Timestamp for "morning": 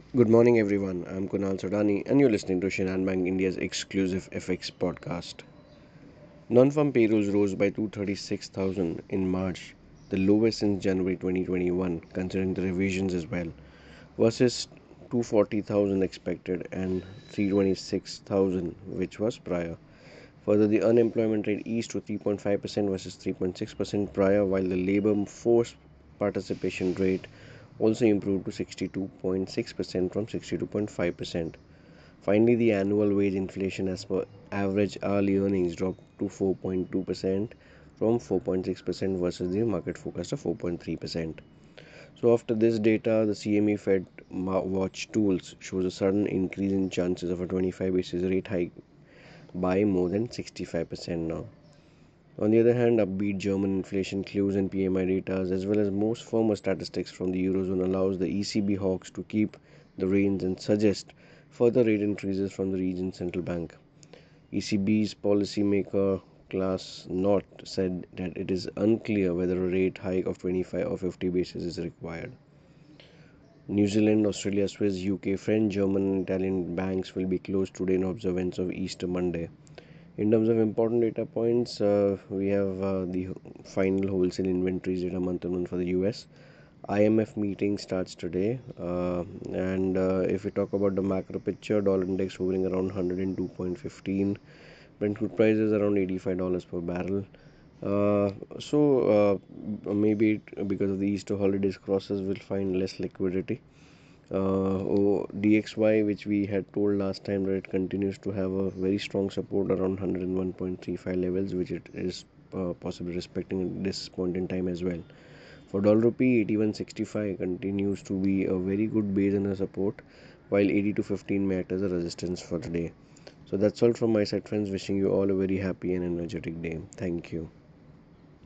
0.28-0.58